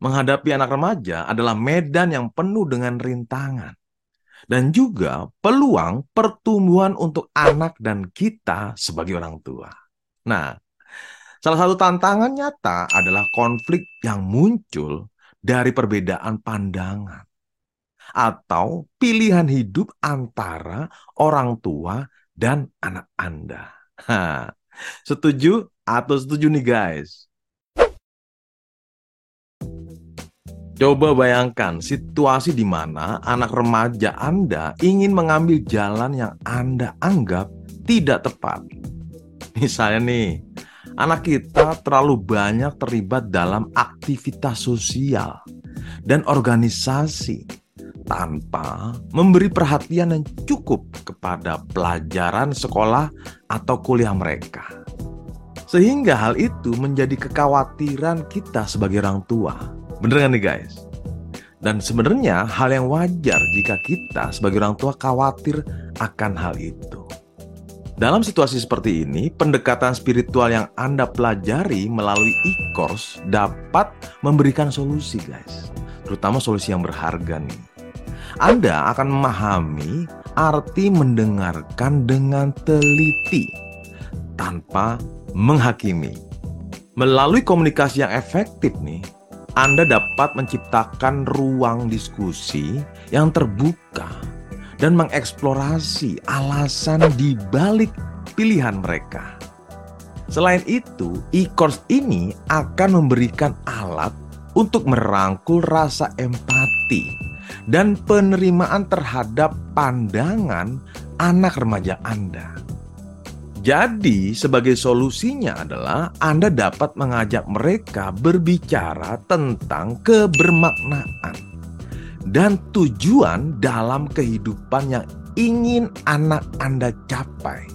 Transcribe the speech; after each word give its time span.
menghadapi 0.00 0.56
anak 0.56 0.72
remaja 0.72 1.28
adalah 1.28 1.54
medan 1.54 2.10
yang 2.10 2.26
penuh 2.32 2.64
dengan 2.66 2.96
rintangan 2.96 3.76
dan 4.48 4.72
juga 4.72 5.28
peluang 5.44 6.08
pertumbuhan 6.16 6.96
untuk 6.96 7.28
anak 7.36 7.76
dan 7.76 8.08
kita 8.08 8.72
sebagai 8.74 9.20
orang 9.20 9.38
tua. 9.44 9.68
Nah, 10.26 10.56
salah 11.38 11.58
satu 11.60 11.76
tantangan 11.76 12.32
nyata 12.32 12.88
adalah 12.90 13.28
konflik 13.30 13.84
yang 14.00 14.24
muncul 14.24 15.12
dari 15.40 15.72
perbedaan 15.72 16.40
pandangan 16.40 17.24
atau 18.10 18.90
pilihan 18.98 19.46
hidup 19.46 19.94
antara 20.02 20.90
orang 21.22 21.62
tua 21.62 22.02
dan 22.34 22.66
anak 22.82 23.06
Anda. 23.14 23.70
Ha, 24.10 24.50
setuju 25.06 25.70
atau 25.86 26.16
setuju 26.18 26.50
nih 26.50 26.64
guys? 26.64 27.29
Coba 30.80 31.12
bayangkan 31.12 31.76
situasi 31.76 32.56
di 32.56 32.64
mana 32.64 33.20
anak 33.28 33.52
remaja 33.52 34.16
Anda 34.16 34.72
ingin 34.80 35.12
mengambil 35.12 35.60
jalan 35.68 36.16
yang 36.16 36.40
Anda 36.48 36.96
anggap 37.04 37.52
tidak 37.84 38.24
tepat. 38.24 38.64
Misalnya 39.60 40.00
nih, 40.00 40.40
anak 40.96 41.28
kita 41.28 41.76
terlalu 41.84 42.16
banyak 42.16 42.80
terlibat 42.80 43.28
dalam 43.28 43.68
aktivitas 43.76 44.64
sosial 44.64 45.44
dan 46.00 46.24
organisasi 46.24 47.44
tanpa 48.08 48.96
memberi 49.12 49.52
perhatian 49.52 50.16
yang 50.16 50.24
cukup 50.48 50.88
kepada 51.04 51.60
pelajaran 51.76 52.56
sekolah 52.56 53.12
atau 53.52 53.76
kuliah 53.84 54.16
mereka. 54.16 54.64
Sehingga 55.68 56.16
hal 56.16 56.40
itu 56.40 56.72
menjadi 56.80 57.20
kekhawatiran 57.20 58.24
kita 58.32 58.64
sebagai 58.64 59.04
orang 59.04 59.20
tua 59.28 59.79
Bener 60.00 60.16
kan 60.24 60.32
nih 60.32 60.42
guys? 60.42 60.74
Dan 61.60 61.76
sebenarnya 61.76 62.48
hal 62.48 62.72
yang 62.72 62.88
wajar 62.88 63.36
jika 63.52 63.76
kita 63.84 64.32
sebagai 64.32 64.64
orang 64.64 64.76
tua 64.80 64.96
khawatir 64.96 65.60
akan 66.00 66.32
hal 66.32 66.56
itu. 66.56 67.04
Dalam 68.00 68.24
situasi 68.24 68.56
seperti 68.64 69.04
ini, 69.04 69.28
pendekatan 69.28 69.92
spiritual 69.92 70.48
yang 70.48 70.72
Anda 70.80 71.04
pelajari 71.04 71.84
melalui 71.84 72.32
e-course 72.48 73.20
dapat 73.28 73.92
memberikan 74.24 74.72
solusi 74.72 75.20
guys. 75.28 75.68
Terutama 76.08 76.40
solusi 76.40 76.72
yang 76.72 76.80
berharga 76.80 77.36
nih. 77.44 77.60
Anda 78.40 78.88
akan 78.96 79.20
memahami 79.20 80.08
arti 80.32 80.88
mendengarkan 80.88 82.08
dengan 82.08 82.56
teliti 82.64 83.52
tanpa 84.40 84.96
menghakimi. 85.36 86.16
Melalui 86.96 87.44
komunikasi 87.44 88.00
yang 88.00 88.16
efektif 88.16 88.72
nih, 88.80 89.04
anda 89.58 89.82
dapat 89.82 90.38
menciptakan 90.38 91.26
ruang 91.26 91.90
diskusi 91.90 92.78
yang 93.10 93.34
terbuka 93.34 94.06
dan 94.78 94.94
mengeksplorasi 94.94 96.22
alasan 96.30 97.02
di 97.18 97.34
balik 97.50 97.90
pilihan 98.38 98.78
mereka. 98.78 99.36
Selain 100.30 100.62
itu, 100.70 101.18
e-course 101.34 101.82
ini 101.90 102.30
akan 102.46 103.02
memberikan 103.02 103.58
alat 103.66 104.14
untuk 104.54 104.86
merangkul 104.86 105.58
rasa 105.66 106.14
empati 106.14 107.10
dan 107.66 107.98
penerimaan 108.06 108.86
terhadap 108.86 109.50
pandangan 109.74 110.78
anak 111.18 111.58
remaja 111.58 111.98
Anda. 112.06 112.69
Jadi, 113.60 114.32
sebagai 114.32 114.72
solusinya 114.72 115.60
adalah 115.60 116.08
Anda 116.16 116.48
dapat 116.48 116.96
mengajak 116.96 117.44
mereka 117.44 118.08
berbicara 118.08 119.20
tentang 119.28 120.00
kebermaknaan 120.00 121.36
dan 122.24 122.56
tujuan 122.72 123.60
dalam 123.60 124.08
kehidupan 124.08 124.88
yang 124.88 125.06
ingin 125.36 125.92
anak 126.08 126.40
Anda 126.56 126.96
capai. 127.04 127.68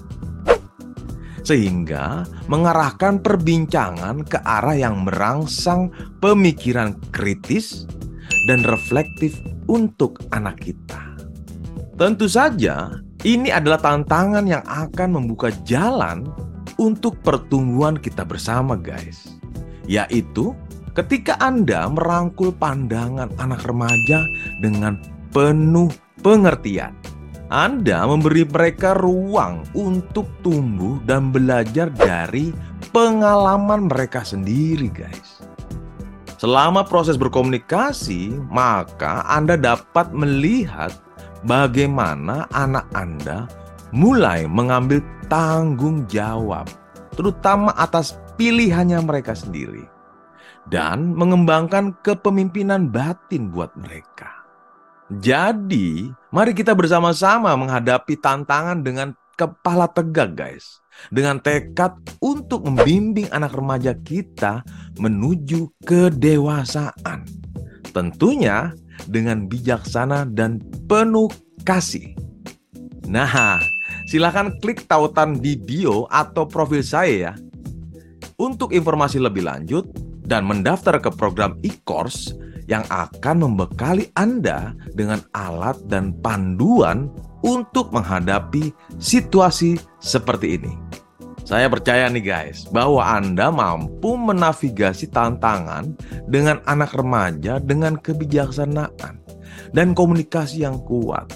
Sehingga 1.45 2.25
mengarahkan 2.49 3.21
perbincangan 3.21 4.25
ke 4.25 4.41
arah 4.41 4.73
yang 4.73 5.05
merangsang 5.05 5.93
pemikiran 6.17 6.97
kritis 7.13 7.85
dan 8.49 8.65
reflektif 8.65 9.37
untuk 9.69 10.17
anak 10.33 10.57
kita. 10.65 11.13
Tentu 11.93 12.25
saja, 12.25 13.04
ini 13.25 13.49
adalah 13.49 13.81
tantangan 13.81 14.45
yang 14.45 14.61
akan 14.69 15.17
membuka 15.17 15.49
jalan 15.65 16.29
untuk 16.77 17.17
pertumbuhan 17.25 17.97
kita 17.97 18.21
bersama, 18.21 18.77
guys. 18.77 19.41
Yaitu 19.89 20.53
ketika 20.93 21.33
Anda 21.41 21.89
merangkul 21.89 22.53
pandangan 22.53 23.33
anak 23.41 23.65
remaja 23.65 24.21
dengan 24.61 25.01
penuh 25.33 25.89
pengertian. 26.21 26.93
Anda 27.49 28.09
memberi 28.09 28.41
mereka 28.45 28.97
ruang 28.97 29.65
untuk 29.77 30.25
tumbuh 30.41 30.97
dan 31.05 31.29
belajar 31.29 31.93
dari 31.93 32.49
pengalaman 32.89 33.85
mereka 33.85 34.25
sendiri, 34.25 34.89
guys. 34.89 35.41
Selama 36.41 36.81
proses 36.85 37.17
berkomunikasi, 37.21 38.33
maka 38.49 39.21
Anda 39.29 39.57
dapat 39.57 40.09
melihat 40.13 40.93
bagaimana 41.45 42.49
anak 42.51 42.89
Anda 42.97 43.45
mulai 43.93 44.49
mengambil 44.49 44.99
tanggung 45.31 46.03
jawab, 46.09 46.67
terutama 47.13 47.71
atas 47.77 48.17
pilihannya 48.35 48.99
mereka 49.05 49.37
sendiri, 49.37 49.85
dan 50.67 51.15
mengembangkan 51.15 51.95
kepemimpinan 52.03 52.91
batin 52.91 53.53
buat 53.53 53.71
mereka. 53.79 54.43
Jadi, 55.21 56.09
mari 56.33 56.57
kita 56.57 56.73
bersama-sama 56.73 57.53
menghadapi 57.53 58.17
tantangan 58.17 58.81
dengan 58.81 59.13
kepala 59.37 59.85
tegak, 59.85 60.33
guys, 60.33 60.81
dengan 61.13 61.37
tekad 61.37 61.93
untuk 62.17 62.65
membimbing 62.65 63.29
anak 63.29 63.53
remaja 63.53 63.93
kita 63.93 64.65
menuju 64.97 65.69
kedewasaan. 65.85 67.21
Tentunya 67.93 68.73
dengan 69.09 69.45
bijaksana 69.49 70.29
dan 70.31 70.61
penuh 70.89 71.29
kasih. 71.65 72.13
Nah, 73.05 73.61
silahkan 74.09 74.53
klik 74.61 74.89
tautan 74.89 75.37
di 75.37 75.57
bio 75.57 76.09
atau 76.09 76.45
profil 76.49 76.81
saya 76.81 77.15
ya. 77.31 77.33
Untuk 78.35 78.75
informasi 78.75 79.21
lebih 79.21 79.47
lanjut 79.47 79.87
dan 80.25 80.43
mendaftar 80.43 80.99
ke 80.99 81.13
program 81.13 81.55
e-course 81.61 82.35
yang 82.65 82.83
akan 82.89 83.45
membekali 83.45 84.09
Anda 84.17 84.73
dengan 84.97 85.21
alat 85.37 85.77
dan 85.85 86.17
panduan 86.19 87.13
untuk 87.45 87.93
menghadapi 87.93 88.73
situasi 88.97 89.77
seperti 90.01 90.57
ini. 90.57 90.84
Saya 91.45 91.69
percaya 91.69 92.09
nih 92.09 92.25
guys, 92.25 92.65
bahwa 92.73 93.05
Anda 93.05 93.53
mampu 93.53 94.17
menavigasi 94.17 95.13
tantangan 95.13 95.93
dengan 96.25 96.57
anak 96.65 96.97
remaja 96.97 97.61
dengan 97.61 98.01
kebijaksanaan 98.01 99.21
dan 99.69 99.93
komunikasi 99.93 100.65
yang 100.65 100.81
kuat. 100.89 101.29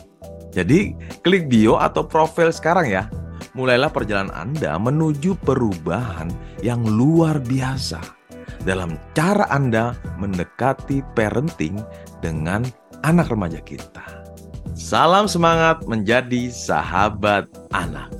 Jadi, 0.49 0.97
klik 1.21 1.45
bio 1.45 1.77
atau 1.77 2.01
profil 2.09 2.49
sekarang 2.49 2.89
ya. 2.89 3.05
Mulailah 3.53 3.93
perjalanan 3.93 4.33
Anda 4.33 4.81
menuju 4.81 5.37
perubahan 5.45 6.33
yang 6.65 6.81
luar 6.89 7.37
biasa 7.37 8.01
dalam 8.65 8.97
cara 9.13 9.45
Anda 9.53 9.93
mendekati 10.17 11.05
parenting 11.13 11.77
dengan 12.17 12.65
anak 13.05 13.29
remaja 13.29 13.61
kita. 13.61 14.25
Salam 14.73 15.29
semangat 15.29 15.85
menjadi 15.85 16.49
sahabat 16.49 17.45
anak. 17.69 18.18